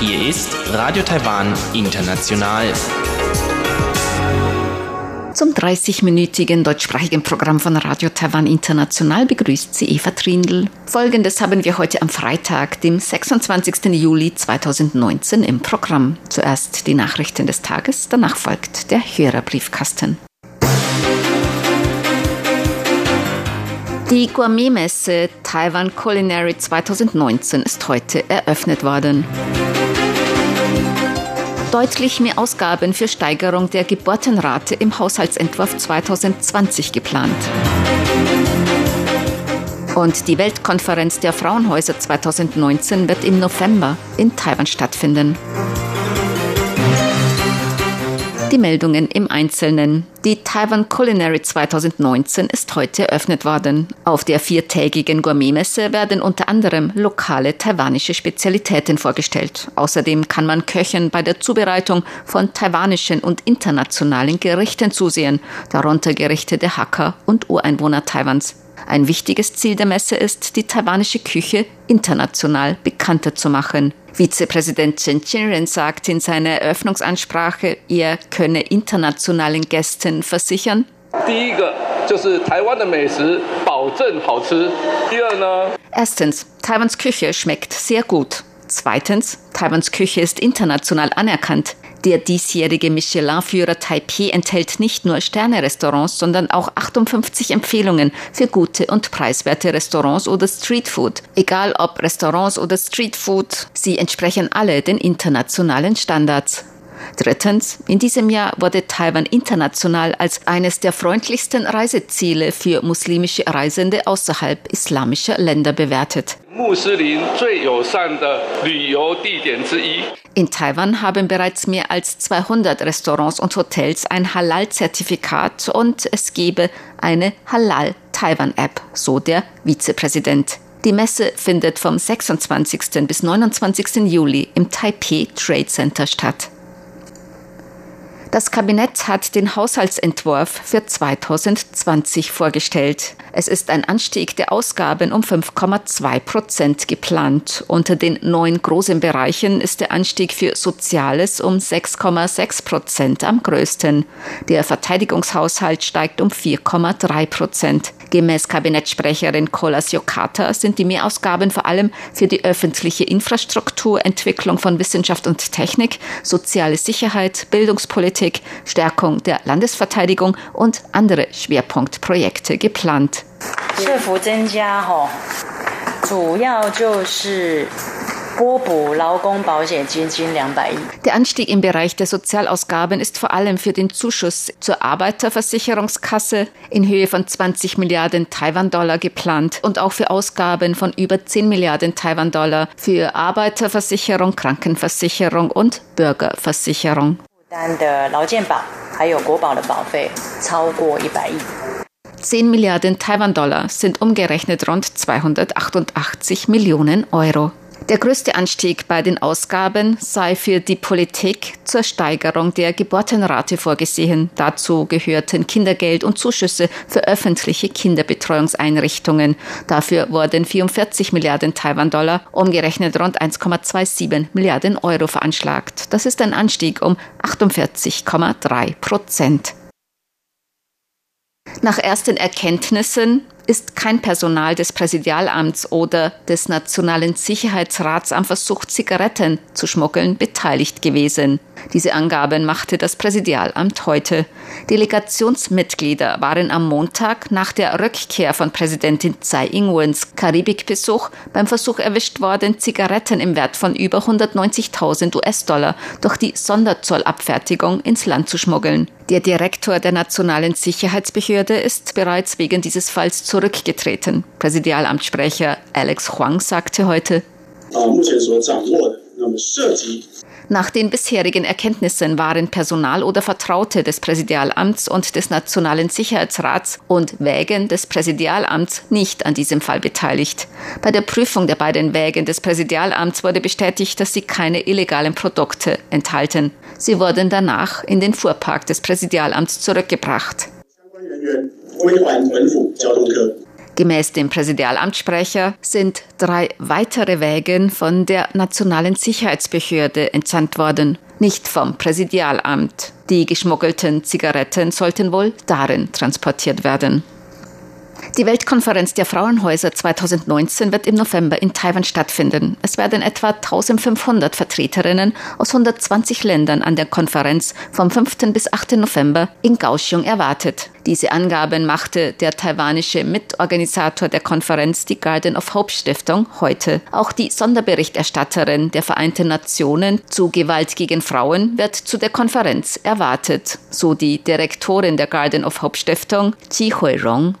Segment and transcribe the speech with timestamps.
[0.00, 2.72] Hier ist Radio Taiwan International.
[5.34, 10.70] Zum 30-minütigen deutschsprachigen Programm von Radio Taiwan International begrüßt sie Eva Trindl.
[10.86, 13.84] Folgendes haben wir heute am Freitag, dem 26.
[13.92, 16.16] Juli 2019 im Programm.
[16.30, 20.16] Zuerst die Nachrichten des Tages, danach folgt der Hörerbriefkasten.
[24.10, 29.24] Die Gourmet-Messe Taiwan Culinary 2019 ist heute eröffnet worden
[31.76, 37.36] deutlich mehr Ausgaben für Steigerung der Geburtenrate im Haushaltsentwurf 2020 geplant.
[39.94, 45.36] Und die Weltkonferenz der Frauenhäuser 2019 wird im November in Taiwan stattfinden.
[48.56, 50.06] Die Meldungen im Einzelnen.
[50.24, 53.86] Die Taiwan Culinary 2019 ist heute eröffnet worden.
[54.04, 59.70] Auf der viertägigen Gourmetmesse werden unter anderem lokale taiwanische Spezialitäten vorgestellt.
[59.76, 65.40] Außerdem kann man Köchen bei der Zubereitung von taiwanischen und internationalen Gerichten zusehen,
[65.70, 68.56] darunter Gerichte der Hacker und Ureinwohner Taiwans.
[68.86, 73.92] Ein wichtiges Ziel der Messe ist, die taiwanische Küche international bekannter zu machen.
[74.16, 80.86] Vizepräsident Chen Chinren sagt in seiner Eröffnungsansprache, er könne internationalen Gästen versichern,
[85.92, 88.44] Erstens, Taiwans Küche schmeckt sehr gut.
[88.68, 91.76] Zweitens, Taiwans Küche ist international anerkannt.
[92.06, 99.10] Der diesjährige Michelin-Führer Taipei enthält nicht nur Sterne-Restaurants, sondern auch 58 Empfehlungen für gute und
[99.10, 101.24] preiswerte Restaurants oder Streetfood.
[101.34, 106.64] Egal ob Restaurants oder Streetfood, sie entsprechen alle den internationalen Standards.
[107.16, 114.06] Drittens, in diesem Jahr wurde Taiwan international als eines der freundlichsten Reiseziele für muslimische Reisende
[114.06, 116.36] außerhalb islamischer Länder bewertet.
[120.34, 126.70] In Taiwan haben bereits mehr als 200 Restaurants und Hotels ein Halal-Zertifikat und es gebe
[126.98, 130.58] eine Halal-Taiwan-App, so der Vizepräsident.
[130.84, 133.06] Die Messe findet vom 26.
[133.06, 133.96] bis 29.
[134.06, 136.48] Juli im Taipei Trade Center statt.
[138.32, 143.14] Das Kabinett hat den Haushaltsentwurf für 2020 vorgestellt.
[143.32, 147.64] Es ist ein Anstieg der Ausgaben um 5,2 Prozent geplant.
[147.68, 154.04] Unter den neun großen Bereichen ist der Anstieg für Soziales um 6,6 Prozent am größten.
[154.48, 157.92] Der Verteidigungshaushalt steigt um 4,3 Prozent.
[158.10, 164.78] Gemäß Kabinettssprecherin Kolas Yokata sind die Mehrausgaben vor allem für die öffentliche Infrastruktur, Entwicklung von
[164.78, 173.24] Wissenschaft und Technik, soziale Sicherheit, Bildungspolitik, Stärkung der Landesverteidigung und andere Schwerpunktprojekte geplant.
[174.22, 174.48] 政
[181.04, 186.86] der Anstieg im Bereich der Sozialausgaben ist vor allem für den Zuschuss zur Arbeiterversicherungskasse in
[186.86, 192.68] Höhe von 20 Milliarden Taiwan-Dollar geplant und auch für Ausgaben von über 10 Milliarden Taiwan-Dollar
[192.76, 197.18] für Arbeiterversicherung, Krankenversicherung und Bürgerversicherung.
[202.20, 207.52] Zehn Milliarden Taiwan-Dollar sind umgerechnet rund 288 Millionen Euro.
[207.88, 214.28] Der größte Anstieg bei den Ausgaben sei für die Politik zur Steigerung der Geburtenrate vorgesehen.
[214.34, 219.36] Dazu gehörten Kindergeld und Zuschüsse für öffentliche Kinderbetreuungseinrichtungen.
[219.68, 225.92] Dafür wurden 44 Milliarden Taiwan-Dollar, umgerechnet rund 1,27 Milliarden Euro veranschlagt.
[225.92, 229.54] Das ist ein Anstieg um 48,3 Prozent.
[231.62, 239.38] Nach ersten Erkenntnissen ist kein Personal des Präsidialamts oder des Nationalen Sicherheitsrats am Versuch, Zigaretten
[239.54, 241.40] zu schmuggeln, beteiligt gewesen.
[241.72, 244.26] Diese Angaben machte das Präsidialamt heute.
[244.70, 252.20] Delegationsmitglieder waren am Montag nach der Rückkehr von Präsidentin Tsai Ing-wens Karibikbesuch beim Versuch erwischt
[252.20, 258.88] worden, Zigaretten im Wert von über 190.000 US-Dollar durch die Sonderzollabfertigung ins Land zu schmuggeln.
[259.08, 264.24] Der Direktor der Nationalen Sicherheitsbehörde ist bereits wegen dieses Falls zurückgetreten.
[264.40, 267.22] Präsidialamtssprecher Alex Huang sagte heute,
[270.48, 277.18] nach den bisherigen Erkenntnissen waren Personal oder Vertraute des Präsidialamts und des Nationalen Sicherheitsrats und
[277.18, 280.46] Wägen des Präsidialamts nicht an diesem Fall beteiligt.
[280.82, 285.78] Bei der Prüfung der beiden Wägen des Präsidialamts wurde bestätigt, dass sie keine illegalen Produkte
[285.90, 286.52] enthalten.
[286.78, 290.48] Sie wurden danach in den Fuhrpark des Präsidialamts zurückgebracht.
[293.76, 301.76] Gemäß dem Präsidialamtssprecher sind drei weitere Wägen von der Nationalen Sicherheitsbehörde entsandt worden, nicht vom
[301.76, 302.92] Präsidialamt.
[303.10, 307.02] Die geschmuggelten Zigaretten sollten wohl darin transportiert werden.
[308.16, 312.56] Die Weltkonferenz der Frauenhäuser 2019 wird im November in Taiwan stattfinden.
[312.62, 318.32] Es werden etwa 1500 Vertreterinnen aus 120 Ländern an der Konferenz vom 5.
[318.32, 318.78] bis 8.
[318.78, 320.70] November in Kaohsiung erwartet.
[320.86, 326.80] Diese Angaben machte der taiwanische Mitorganisator der Konferenz, die Garden of Hope Stiftung, heute.
[326.92, 333.58] Auch die Sonderberichterstatterin der Vereinten Nationen zu Gewalt gegen Frauen wird zu der Konferenz erwartet,
[333.68, 337.34] so die Direktorin der Garden of Hope Stiftung, Ji Hui-rong.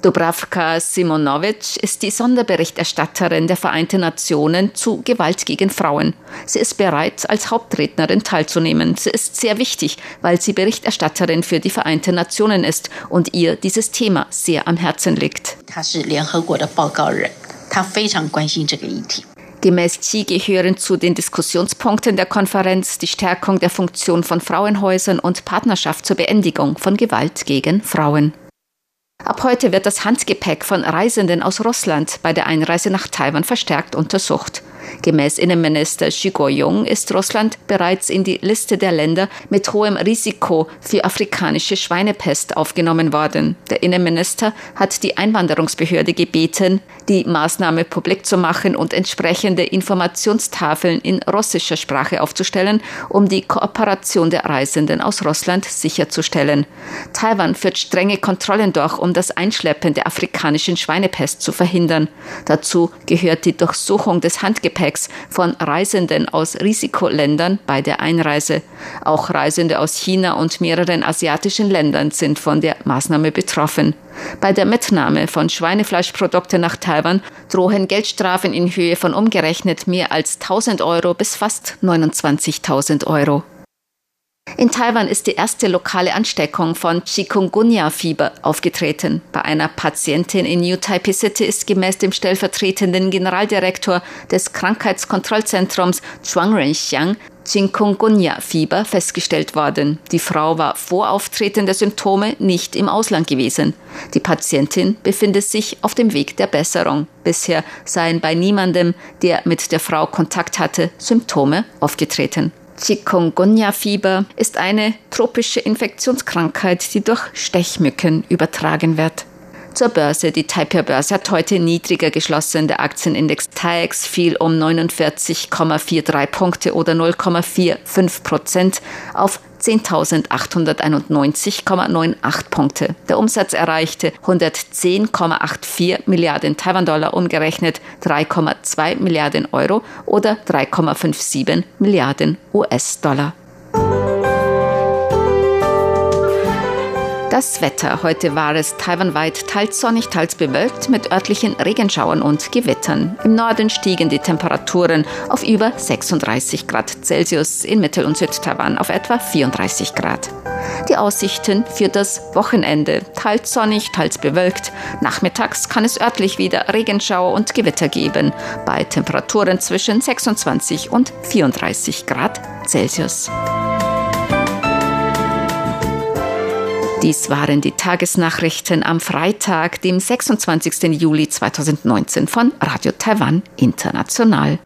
[0.00, 6.14] Dubravka Simonovic ist die Sonderberichterstatterin der Vereinten Nationen zu Gewalt gegen Frauen.
[6.46, 8.96] Sie ist bereit, als Hauptrednerin teilzunehmen.
[8.96, 13.90] Sie ist sehr wichtig, weil sie Berichterstatterin für die Vereinten Nationen ist und ihr dieses
[13.90, 15.56] Thema sehr am Herzen liegt.
[15.66, 17.32] 她是联合国的报告人，
[17.68, 19.24] 她非常关心这个议题。
[19.61, 25.45] Gemäß Xi gehören zu den Diskussionspunkten der Konferenz die Stärkung der Funktion von Frauenhäusern und
[25.45, 28.33] Partnerschaft zur Beendigung von Gewalt gegen Frauen.
[29.23, 33.95] Ab heute wird das Handgepäck von Reisenden aus Russland bei der Einreise nach Taiwan verstärkt
[33.95, 34.63] untersucht.
[35.01, 40.67] Gemäß Innenminister Xi Guoyong ist Russland bereits in die Liste der Länder mit hohem Risiko
[40.79, 43.55] für afrikanische Schweinepest aufgenommen worden.
[43.69, 51.21] Der Innenminister hat die Einwanderungsbehörde gebeten, die Maßnahme publik zu machen und entsprechende Informationstafeln in
[51.23, 56.65] russischer Sprache aufzustellen, um die Kooperation der Reisenden aus Russland sicherzustellen.
[57.13, 62.07] Taiwan führt strenge Kontrollen durch, um das Einschleppen der afrikanischen Schweinepest zu verhindern.
[62.45, 64.70] Dazu gehört die Durchsuchung des Handgepäcks
[65.29, 68.61] von Reisenden aus Risikoländern bei der Einreise.
[69.03, 73.95] Auch Reisende aus China und mehreren asiatischen Ländern sind von der Maßnahme betroffen.
[74.39, 80.39] Bei der Mitnahme von Schweinefleischprodukten nach Taiwan drohen Geldstrafen in Höhe von umgerechnet mehr als
[80.41, 83.43] 1000 Euro bis fast 29.000 Euro.
[84.61, 89.21] In Taiwan ist die erste lokale Ansteckung von Chikungunya-Fieber aufgetreten.
[89.31, 96.53] Bei einer Patientin in New Taipei City ist gemäß dem stellvertretenden Generaldirektor des Krankheitskontrollzentrums Zhuang
[96.53, 99.97] Renxiang Chikungunya-Fieber festgestellt worden.
[100.11, 103.73] Die Frau war vor Auftreten der Symptome nicht im Ausland gewesen.
[104.13, 107.07] Die Patientin befindet sich auf dem Weg der Besserung.
[107.23, 108.93] Bisher seien bei niemandem,
[109.23, 112.51] der mit der Frau Kontakt hatte, Symptome aufgetreten.
[112.81, 119.25] Chikungunya-Fieber ist eine tropische Infektionskrankheit, die durch Stechmücken übertragen wird.
[119.73, 120.31] Zur Börse.
[120.31, 122.67] Die Taipei-Börse hat heute niedriger geschlossen.
[122.67, 128.81] Der Aktienindex TAIEX fiel um 49,43 Punkte oder 0,45 Prozent
[129.13, 132.95] auf 10.891,98 Punkte.
[133.07, 143.33] Der Umsatz erreichte 110,84 Milliarden Taiwan-Dollar umgerechnet 3,2 Milliarden Euro oder 3,57 Milliarden US-Dollar.
[147.31, 148.03] Das Wetter.
[148.03, 153.17] Heute war es taiwanweit teils sonnig, teils bewölkt mit örtlichen Regenschauern und Gewittern.
[153.23, 158.89] Im Norden stiegen die Temperaturen auf über 36 Grad Celsius, in Mittel- und Südtaiwan auf
[158.89, 160.29] etwa 34 Grad.
[160.89, 163.01] Die Aussichten für das Wochenende.
[163.15, 164.73] Teils sonnig, teils bewölkt.
[164.99, 168.33] Nachmittags kann es örtlich wieder Regenschauer und Gewitter geben,
[168.65, 173.31] bei Temperaturen zwischen 26 und 34 Grad Celsius.
[177.01, 181.01] Dies waren die Tagesnachrichten am Freitag, dem 26.
[181.01, 184.59] Juli 2019 von Radio Taiwan International.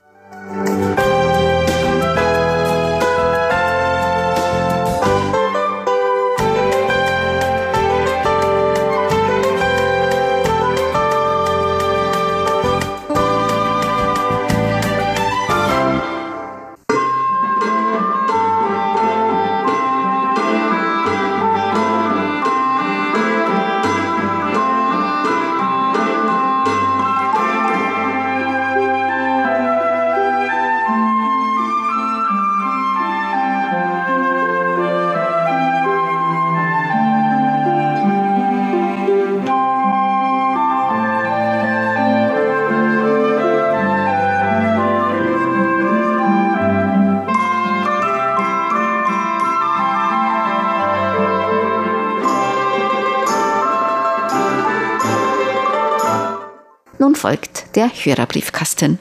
[57.75, 58.99] Der Hörerbriefkasten.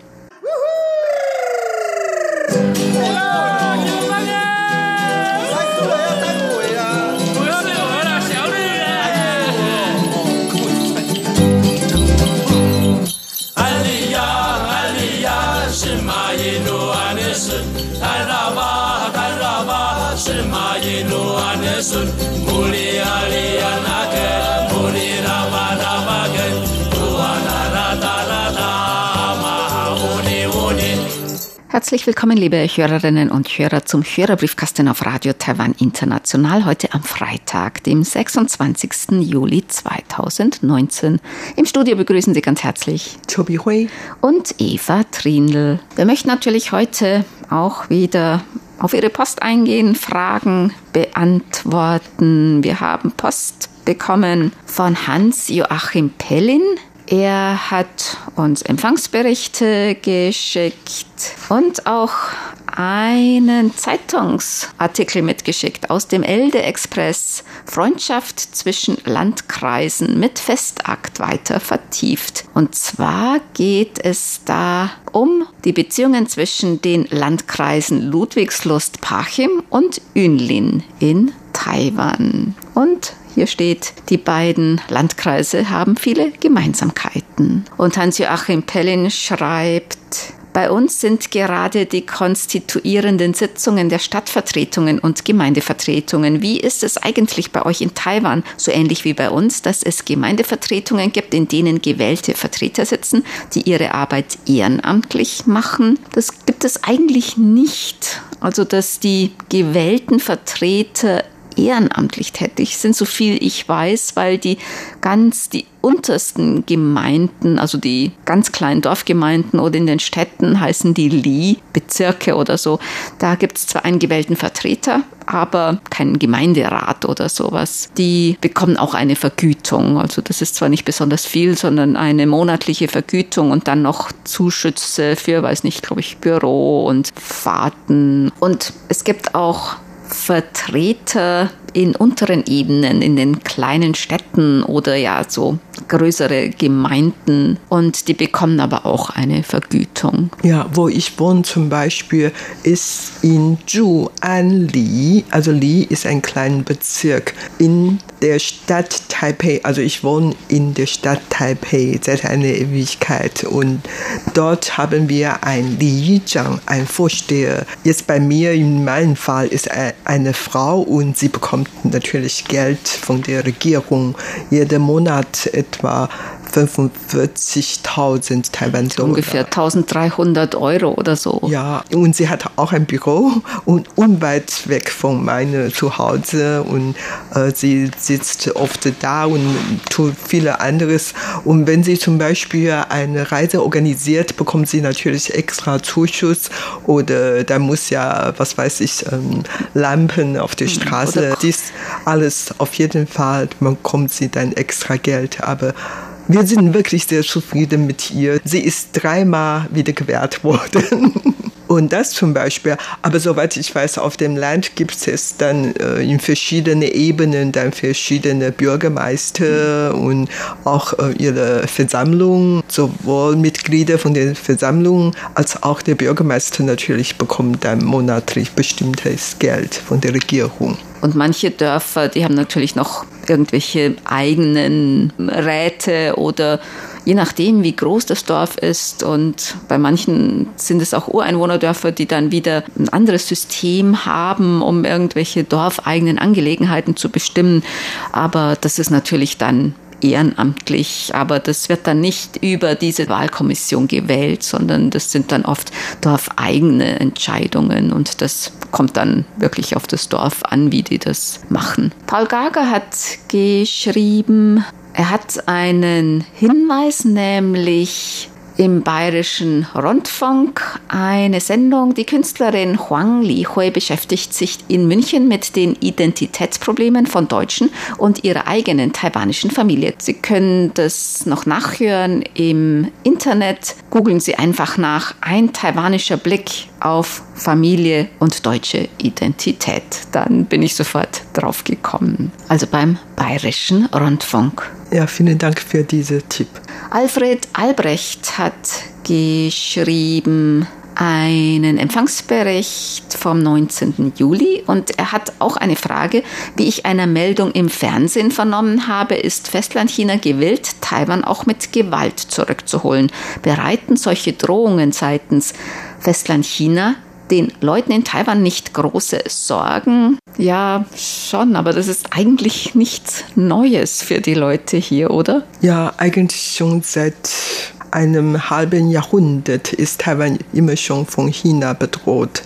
[31.74, 37.82] Herzlich willkommen, liebe Hörerinnen und Hörer, zum Hörerbriefkasten auf Radio Taiwan International heute am Freitag,
[37.82, 39.18] dem 26.
[39.18, 41.18] Juli 2019.
[41.56, 43.88] Im Studio begrüßen Sie ganz herzlich Chobi Hui
[44.20, 45.80] und Eva Triendl.
[45.96, 48.44] Wir möchten natürlich heute auch wieder
[48.78, 52.62] auf Ihre Post eingehen, Fragen beantworten.
[52.62, 56.62] Wir haben Post bekommen von Hans-Joachim Pellin.
[57.06, 62.12] Er hat uns Empfangsberichte geschickt und auch
[62.76, 67.44] einen Zeitungsartikel mitgeschickt aus dem Elde Express.
[67.66, 72.44] Freundschaft zwischen Landkreisen mit Festakt weiter vertieft.
[72.54, 81.32] Und zwar geht es da um die Beziehungen zwischen den Landkreisen Ludwigslust-Parchim und Yunlin in
[81.52, 82.54] Taiwan.
[82.74, 87.64] Und hier steht, die beiden Landkreise haben viele Gemeinsamkeiten.
[87.76, 89.98] Und Hans-Joachim Pellin schreibt,
[90.54, 96.42] bei uns sind gerade die konstituierenden Sitzungen der Stadtvertretungen und Gemeindevertretungen.
[96.42, 98.44] Wie ist es eigentlich bei euch in Taiwan?
[98.56, 103.24] So ähnlich wie bei uns, dass es Gemeindevertretungen gibt, in denen gewählte Vertreter sitzen,
[103.54, 105.98] die ihre Arbeit ehrenamtlich machen.
[106.12, 108.22] Das gibt es eigentlich nicht.
[108.38, 111.24] Also, dass die gewählten Vertreter
[111.56, 114.58] ehrenamtlich tätig sind, so viel ich weiß, weil die
[115.00, 121.10] ganz die untersten Gemeinden, also die ganz kleinen Dorfgemeinden oder in den Städten heißen die
[121.10, 122.78] Li-Bezirke oder so.
[123.18, 127.90] Da gibt es zwar einen gewählten Vertreter, aber keinen Gemeinderat oder sowas.
[127.98, 129.98] Die bekommen auch eine Vergütung.
[129.98, 135.16] Also das ist zwar nicht besonders viel, sondern eine monatliche Vergütung und dann noch Zuschüsse
[135.16, 138.32] für, weiß nicht, glaube ich, Büro und Fahrten.
[138.40, 139.76] Und es gibt auch
[140.08, 145.58] Vertreter in unteren Ebenen, in den kleinen Städten oder ja so
[145.88, 150.30] größere Gemeinden und die bekommen aber auch eine Vergütung.
[150.42, 152.32] Ja, wo ich wohne zum Beispiel
[152.62, 159.80] ist in Zhuan Li, also Li ist ein kleiner Bezirk in der Stadt Taipei, also
[159.80, 163.80] ich wohne in der Stadt Taipei seit einer Ewigkeit und
[164.34, 167.66] dort haben wir ein Li Zhang, ein Vorsteher.
[167.84, 169.68] Jetzt bei mir in meinem Fall ist
[170.04, 174.14] eine Frau und sie bekommt natürlich Geld von der Regierung
[174.50, 176.08] jeden Monat etwa
[176.52, 179.08] 45.000 Taiwan-Dollar.
[179.08, 181.40] Ungefähr 1.300 Euro oder so.
[181.48, 183.32] Ja, und sie hat auch ein Büro
[183.64, 186.96] und unweit weg von meinem Zuhause und
[187.34, 191.14] äh, sie sitzt oft da und tut viele anderes.
[191.44, 196.50] Und wenn sie zum Beispiel eine Reise organisiert, bekommt sie natürlich extra Zuschuss
[196.84, 199.42] oder da muss ja, was weiß ich, ähm,
[199.74, 201.34] Lampen auf der hm, Straße.
[201.42, 201.72] Dies
[202.04, 205.42] alles auf jeden Fall bekommt sie dann extra Geld.
[205.42, 205.74] Aber
[206.28, 208.40] wir sind wirklich sehr zufrieden mit ihr.
[208.44, 211.12] Sie ist dreimal wieder gewählt worden.
[211.66, 216.02] Und das zum Beispiel, aber soweit ich weiß, auf dem Land gibt es dann äh,
[216.02, 220.28] in verschiedenen Ebenen dann verschiedene Bürgermeister und
[220.64, 227.56] auch äh, ihre Versammlung, sowohl Mitglieder von der Versammlung als auch der Bürgermeister natürlich bekommen
[227.60, 230.76] dann monatlich bestimmtes Geld von der Regierung.
[231.04, 236.60] Und manche Dörfer, die haben natürlich noch irgendwelche eigenen Räte oder
[237.04, 239.02] je nachdem, wie groß das Dorf ist.
[239.02, 244.86] Und bei manchen sind es auch Ureinwohnerdörfer, die dann wieder ein anderes System haben, um
[244.86, 247.62] irgendwelche dorfeigenen Angelegenheiten zu bestimmen.
[248.10, 254.42] Aber das ist natürlich dann ehrenamtlich, aber das wird dann nicht über diese Wahlkommission gewählt,
[254.42, 260.42] sondern das sind dann oft dorfeigene Entscheidungen und das kommt dann wirklich auf das Dorf
[260.44, 261.92] an, wie die das machen.
[262.06, 262.96] Paul Gager hat
[263.28, 271.94] geschrieben, er hat einen Hinweis, nämlich im bayerischen Rundfunk eine Sendung.
[271.94, 278.46] Die Künstlerin Huang Lihui beschäftigt sich in München mit den Identitätsproblemen von Deutschen und ihrer
[278.46, 279.94] eigenen taiwanischen Familie.
[279.98, 283.74] Sie können das noch nachhören im Internet.
[283.90, 289.82] Googeln Sie einfach nach ein taiwanischer Blick auf Familie und deutsche Identität.
[290.12, 292.32] Dann bin ich sofort drauf gekommen.
[292.48, 294.70] Also beim bayerischen Rundfunk.
[294.92, 296.48] Ja, vielen Dank für diesen Tipp.
[296.90, 298.52] Alfred Albrecht hat
[299.04, 304.12] geschrieben einen Empfangsbericht vom 19.
[304.16, 306.22] Juli und er hat auch eine Frage.
[306.56, 312.20] Wie ich einer Meldung im Fernsehen vernommen habe, ist Festlandchina gewillt, Taiwan auch mit Gewalt
[312.20, 313.10] zurückzuholen.
[313.42, 315.54] Bereiten solche Drohungen seitens
[315.98, 316.96] Festlandchina
[317.30, 320.18] den Leuten in Taiwan nicht große Sorgen?
[320.36, 325.44] Ja, schon, aber das ist eigentlich nichts Neues für die Leute hier, oder?
[325.60, 327.14] Ja, eigentlich schon seit
[327.94, 332.42] einem halben Jahrhundert ist Taiwan immer schon von China bedroht.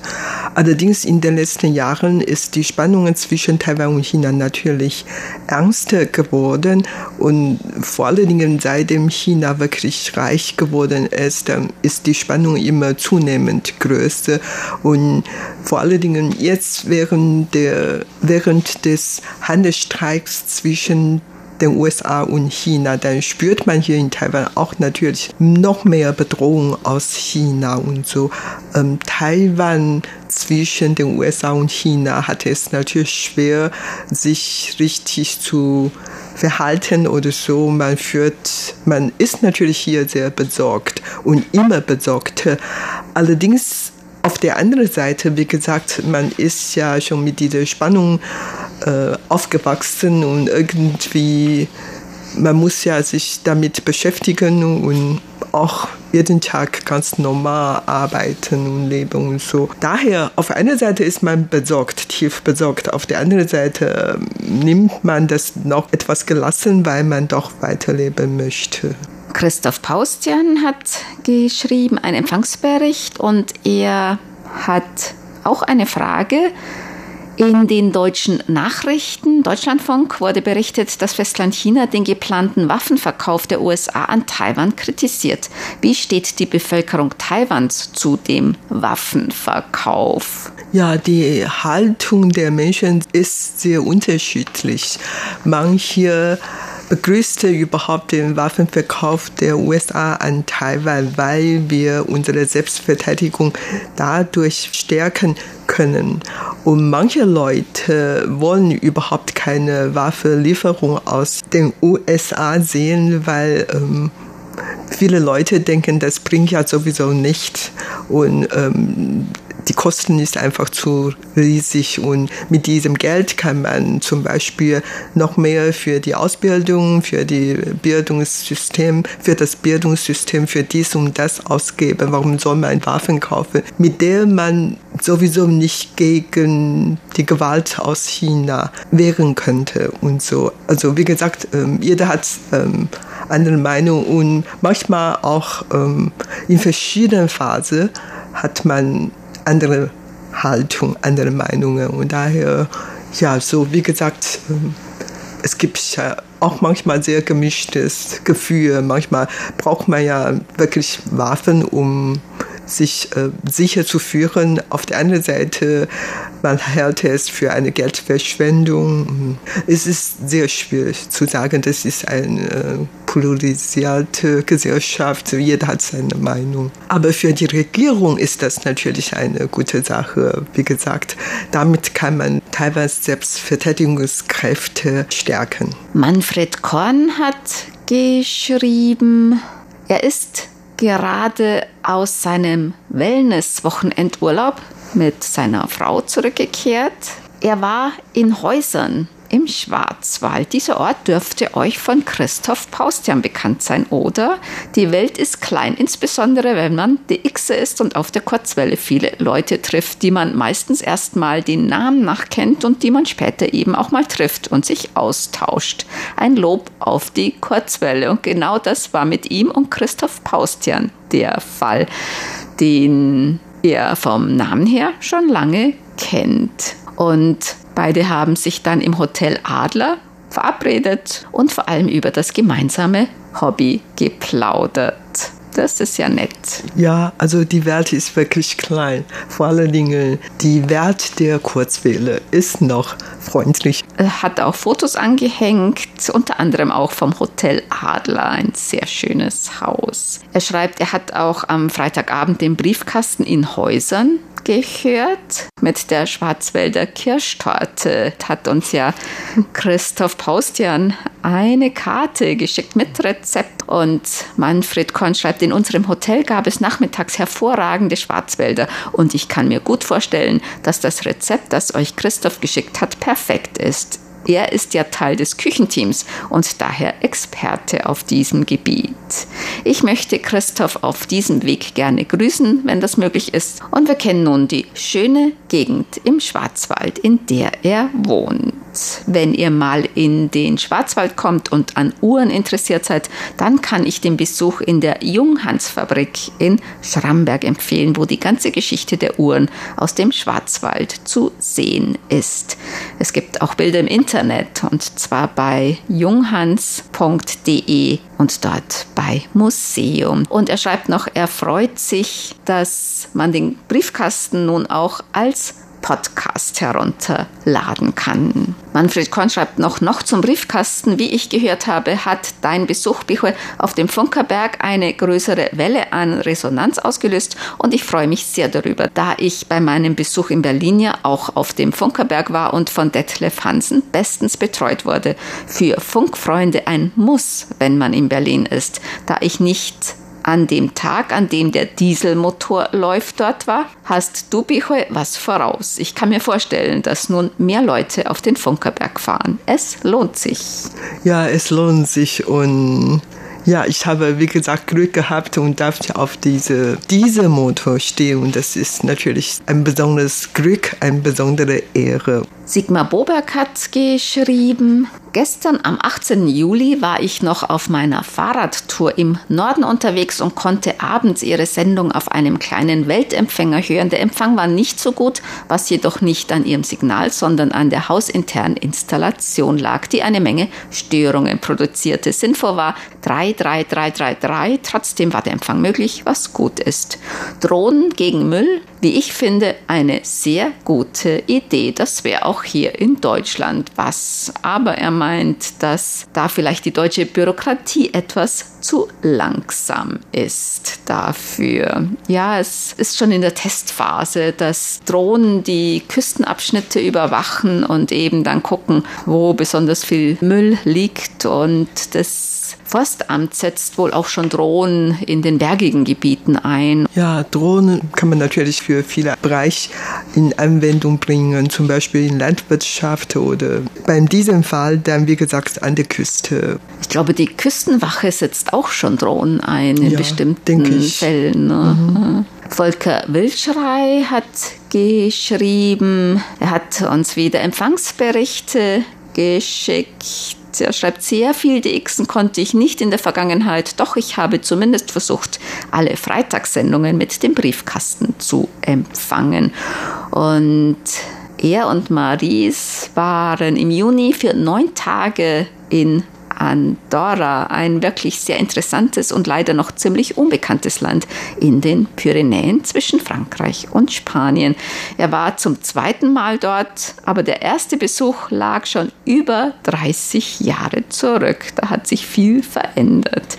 [0.55, 5.07] Allerdings in den letzten Jahren ist die Spannung zwischen Taiwan und China natürlich
[5.47, 6.87] ernster geworden
[7.19, 11.51] und vor allen Dingen seitdem China wirklich reich geworden ist,
[11.81, 14.41] ist die Spannung immer zunehmend größer
[14.83, 15.25] und
[15.63, 21.23] vor allen Dingen jetzt während der während des Handelsstreiks zwischen
[21.61, 26.77] den USA und China, dann spürt man hier in Taiwan auch natürlich noch mehr Bedrohung
[26.85, 28.31] aus China und so.
[28.75, 33.71] Ähm, Taiwan zwischen den USA und China hat es natürlich schwer,
[34.11, 35.91] sich richtig zu
[36.35, 37.69] verhalten oder so.
[37.69, 42.47] Man führt, man ist natürlich hier sehr besorgt und immer besorgt.
[43.15, 48.21] Allerdings auf der anderen Seite, wie gesagt, man ist ja schon mit dieser Spannung
[48.87, 51.69] äh, aufgewachsen und irgendwie,
[52.37, 55.21] man muss ja sich damit beschäftigen und
[55.53, 59.69] auch jeden Tag ganz normal arbeiten und leben und so.
[59.81, 62.93] Daher, auf einer Seite ist man besorgt, tief besorgt.
[62.93, 68.37] Auf der anderen Seite ähm, nimmt man das noch etwas gelassen, weil man doch weiterleben
[68.37, 68.95] möchte.
[69.33, 74.19] Christoph Paustian hat geschrieben einen Empfangsbericht und er
[74.67, 76.51] hat auch eine Frage.
[77.39, 84.07] In den deutschen Nachrichten, Deutschlandfunk, wurde berichtet, dass Festland China den geplanten Waffenverkauf der USA
[84.07, 85.49] an Taiwan kritisiert.
[85.81, 90.51] Wie steht die Bevölkerung Taiwans zu dem Waffenverkauf?
[90.73, 94.99] Ja, die Haltung der Menschen ist sehr unterschiedlich.
[95.45, 96.41] Manche
[96.89, 103.53] begrüßte überhaupt den Waffenverkauf der USA an Taiwan, weil wir unsere Selbstverteidigung
[103.97, 105.37] dadurch stärken
[105.67, 106.21] können.
[106.65, 114.11] Und manche Leute wollen überhaupt keine Waffenlieferung aus den USA sehen, weil ähm,
[114.91, 117.71] viele Leute denken, das bringt ja sowieso nichts.
[118.09, 119.29] Und ähm,
[119.69, 124.83] die Kosten ist einfach zu riesig und mit diesem Geld kann man zum Beispiel
[125.15, 131.45] noch mehr für die Ausbildung, für die Bildungssystem, für das Bildungssystem, für dies und das
[131.47, 132.13] ausgeben.
[132.13, 138.73] Warum soll man Waffen kaufen, mit der man sowieso nicht gegen die Gewalt aus China
[138.91, 140.53] wehren könnte und so.
[140.67, 142.89] Also wie gesagt, ähm, jeder hat ähm,
[143.29, 146.13] andere Meinung und manchmal auch ähm,
[146.49, 147.91] in verschiedenen Phasen
[148.33, 149.11] hat man
[149.49, 149.91] andere
[150.33, 151.89] Haltung, andere Meinungen.
[151.89, 152.69] Und daher,
[153.19, 154.75] ja, so wie gesagt, ähm,
[155.43, 158.83] es gibt ja auch manchmal sehr gemischtes Gefühl.
[158.83, 162.21] Manchmal braucht man ja wirklich Waffen, um
[162.69, 164.61] sich äh, sicher zu führen.
[164.71, 165.89] Auf der anderen Seite,
[166.43, 169.39] man hält es für eine Geldverschwendung.
[169.67, 175.33] Es ist sehr schwierig zu sagen, das ist eine äh, polarisierte Gesellschaft.
[175.33, 176.71] Jeder hat seine Meinung.
[176.89, 180.45] Aber für die Regierung ist das natürlich eine gute Sache.
[180.55, 181.17] Wie gesagt,
[181.51, 185.75] damit kann man teilweise Selbstverteidigungskräfte stärken.
[185.95, 187.37] Manfred Korn hat
[187.87, 189.41] geschrieben,
[189.89, 194.55] er ist gerade aus seinem Wellness-Wochenendurlaub
[194.95, 196.93] mit seiner Frau zurückgekehrt.
[197.41, 200.53] Er war in Häusern im Schwarzwald.
[200.53, 204.39] Dieser Ort dürfte euch von Christoph Paustian bekannt sein, oder?
[204.75, 209.61] Die Welt ist klein, insbesondere wenn man DX ist und auf der Kurzwelle viele Leute
[209.63, 214.05] trifft, die man meistens erstmal den Namen nachkennt und die man später eben auch mal
[214.05, 215.87] trifft und sich austauscht.
[216.17, 218.11] Ein Lob auf die Kurzwelle.
[218.11, 221.87] Und genau das war mit ihm und Christoph Paustian der Fall,
[222.61, 226.77] den er vom Namen her schon lange kennt.
[226.97, 229.99] Und Beide haben sich dann im Hotel Adler
[230.31, 233.07] verabredet und vor allem über das gemeinsame
[233.41, 234.97] Hobby geplaudert.
[235.55, 236.65] Das ist ja nett.
[236.75, 239.05] Ja, also die Welt ist wirklich klein.
[239.29, 243.85] Vor allen Dingen die Welt der Kurzwelle ist noch freundlich.
[243.97, 250.19] Er hat auch Fotos angehängt, unter anderem auch vom Hotel Adler, ein sehr schönes Haus.
[250.33, 256.87] Er schreibt, er hat auch am Freitagabend den Briefkasten in Häusern gehört mit der Schwarzwälder
[256.87, 258.15] Kirschtorte.
[258.27, 258.95] Hat uns ja
[259.53, 263.69] Christoph Paustian eine Karte geschickt mit Rezept.
[263.69, 264.03] Und
[264.37, 268.69] Manfred Korn schreibt, in unserem Hotel gab es nachmittags hervorragende Schwarzwälder.
[268.93, 273.59] Und ich kann mir gut vorstellen, dass das Rezept, das euch Christoph geschickt hat, perfekt
[273.59, 274.01] ist.
[274.29, 278.95] Er ist ja Teil des Küchenteams und daher Experte auf diesem Gebiet.
[279.65, 283.63] Ich möchte Christoph auf diesem Weg gerne grüßen, wenn das möglich ist.
[283.71, 288.53] Und wir kennen nun die schöne Gegend im Schwarzwald, in der er wohnt.
[289.07, 294.03] Wenn ihr mal in den Schwarzwald kommt und an Uhren interessiert seid, dann kann ich
[294.03, 299.95] den Besuch in der Junghans-Fabrik in Schramberg empfehlen, wo die ganze Geschichte der Uhren aus
[299.95, 302.59] dem Schwarzwald zu sehen ist.
[303.01, 304.18] Es gibt auch Bilder im Internet
[304.71, 307.39] und zwar bei junghans.de
[308.19, 310.25] und dort bei Museum.
[310.29, 315.55] Und er schreibt noch, er freut sich, dass man den Briefkasten nun auch als
[315.89, 318.55] Podcast herunterladen kann.
[318.75, 320.99] Manfred Korn schreibt noch, noch zum Briefkasten.
[320.99, 326.13] Wie ich gehört habe, hat dein Besuch Bichwe auf dem Funkerberg eine größere Welle an
[326.21, 330.79] Resonanz ausgelöst und ich freue mich sehr darüber, da ich bei meinem Besuch in Berlin
[330.79, 335.17] ja auch auf dem Funkerberg war und von Detlef Hansen bestens betreut wurde.
[335.47, 339.95] Für Funkfreunde ein Muss, wenn man in Berlin ist, da ich nicht
[340.29, 345.79] an dem Tag, an dem der Dieselmotor läuft, dort war, hast du Bichoy was voraus.
[345.79, 349.39] Ich kann mir vorstellen, dass nun mehr Leute auf den Funkerberg fahren.
[349.47, 350.39] Es lohnt sich.
[351.03, 353.01] Ja, es lohnt sich und
[353.47, 358.23] ja, ich habe, wie gesagt, Glück gehabt und darf auf diese, diese Motor stehen.
[358.23, 362.27] Und das ist natürlich ein besonderes Glück, eine besondere Ehre.
[362.49, 366.29] Sigmar Boberg hat geschrieben, gestern am 18.
[366.29, 371.93] Juli war ich noch auf meiner Fahrradtour im Norden unterwegs und konnte abends ihre Sendung
[371.93, 373.91] auf einem kleinen Weltempfänger hören.
[373.91, 377.91] Der Empfang war nicht so gut, was jedoch nicht an ihrem Signal, sondern an der
[377.91, 382.15] hausinternen Installation lag, die eine Menge Störungen produzierte.
[382.15, 386.99] Sinnvoll war 33333, trotzdem war der Empfang möglich, was gut ist.
[387.41, 391.73] Drohnen gegen Müll, wie ich finde, eine sehr gute Idee.
[391.73, 394.33] Das wäre auch hier in Deutschland was.
[394.43, 401.87] Aber er meint, dass da vielleicht die deutsche Bürokratie etwas zu langsam ist dafür.
[402.09, 408.43] Ja, es ist schon in der Testphase, dass Drohnen die Küstenabschnitte überwachen und eben dann
[408.43, 415.23] gucken, wo besonders viel Müll liegt und das Forstamt setzt wohl auch schon Drohnen in
[415.23, 416.87] den bergigen Gebieten ein.
[416.95, 419.71] Ja, Drohnen kann man natürlich für viele Bereiche
[420.15, 425.77] in Anwendung bringen, zum Beispiel in Landwirtschaft oder beim diesem Fall dann, wie gesagt, an
[425.77, 426.61] der Küste.
[426.83, 431.47] Ich glaube, die Küstenwache setzt auch schon Drohnen ein in ja, bestimmten Fällen.
[431.47, 431.77] Ne?
[431.79, 432.27] Mhm.
[432.51, 434.25] Volker Wilschrei hat
[434.71, 438.83] geschrieben, er hat uns wieder Empfangsberichte
[439.19, 444.41] geschickt er schreibt sehr viel DXen konnte ich nicht in der Vergangenheit, doch ich habe
[444.41, 445.39] zumindest versucht,
[445.71, 449.53] alle Freitagssendungen mit dem Briefkasten zu empfangen.
[450.11, 450.79] Und
[451.37, 456.03] er und Maries waren im Juni für neun Tage in
[456.39, 461.07] Andorra, ein wirklich sehr interessantes und leider noch ziemlich unbekanntes Land
[461.41, 464.55] in den Pyrenäen zwischen Frankreich und Spanien.
[464.97, 470.89] Er war zum zweiten Mal dort, aber der erste Besuch lag schon über 30 Jahre
[470.89, 471.47] zurück.
[471.57, 473.37] Da hat sich viel verändert.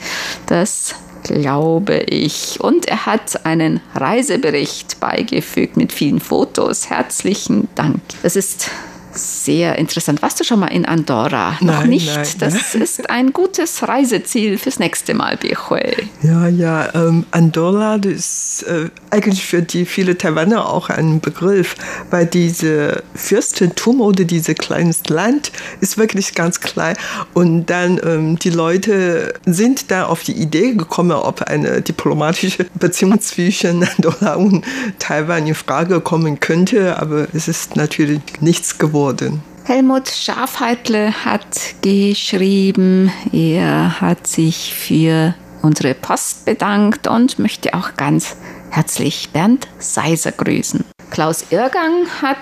[0.48, 2.60] Das glaube ich.
[2.60, 6.90] Und er hat einen Reisebericht beigefügt mit vielen Fotos.
[6.90, 8.02] Herzlichen Dank.
[8.24, 8.70] Das ist
[9.12, 10.22] sehr interessant.
[10.22, 11.58] Warst du schon mal in Andorra?
[11.62, 12.16] Nein, Noch nicht.
[12.16, 12.82] Nein, das nein.
[12.84, 15.82] ist ein gutes Reiseziel fürs nächste Mal, Bichue.
[16.22, 16.94] Ja, ja.
[16.94, 21.76] Ähm, Andorra das ist äh, eigentlich für die viele Taiwaner auch ein Begriff,
[22.10, 26.96] weil diese Fürstentum oder dieses kleines Land ist wirklich ganz klein.
[27.34, 33.20] Und dann ähm, die Leute sind da auf die Idee gekommen, ob eine diplomatische Beziehung
[33.22, 34.64] zwischen Andorra und
[35.00, 36.98] Taiwan in Frage kommen könnte.
[37.00, 39.42] Aber es ist natürlich nichts geworden geworden.
[39.64, 48.36] Helmut Schafheitle hat geschrieben, er hat sich für unsere Post bedankt und möchte auch ganz
[48.72, 50.84] herzlich Bernd Seiser grüßen.
[51.12, 52.38] Klaus Irgang hat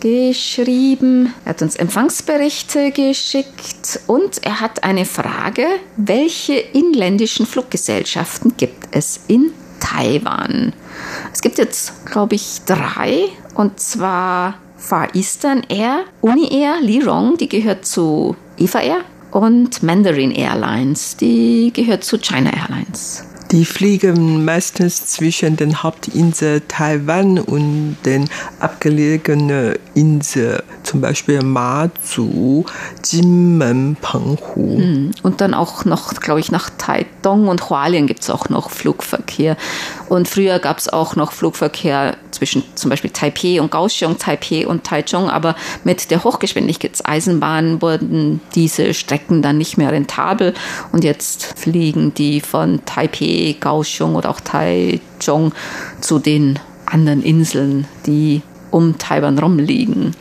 [0.00, 5.66] geschrieben, er hat uns Empfangsberichte geschickt und er hat eine Frage,
[5.96, 10.72] welche inländischen Fluggesellschaften gibt es in Taiwan?
[11.32, 17.48] Es gibt jetzt, glaube ich, drei und zwar Far Eastern Air, Uni Air, Lirong, die
[17.48, 19.00] gehört zu Eva Air
[19.32, 23.24] und Mandarin Airlines, die gehört zu China Airlines.
[23.52, 32.64] Die fliegen meistens zwischen den Hauptinseln Taiwan und den abgelegenen Inseln, zum Beispiel Mazu,
[33.04, 34.78] Jinmen, Penghu.
[34.78, 38.70] Hm, und dann auch noch, glaube ich, nach Taitung und Hualien gibt es auch noch
[38.70, 39.56] Flugverkehr.
[40.08, 44.84] Und früher gab es auch noch Flugverkehr zwischen zum Beispiel Taipei und Kaohsiung, Taipei und
[44.84, 50.54] Taichung, aber mit der Hochgeschwindigkeitseisenbahn wurden diese Strecken dann nicht mehr rentabel
[50.92, 55.52] und jetzt fliegen die von Taipei, Kaohsiung oder auch Taichung
[56.00, 60.14] zu den anderen Inseln, die um Taiwan rumliegen.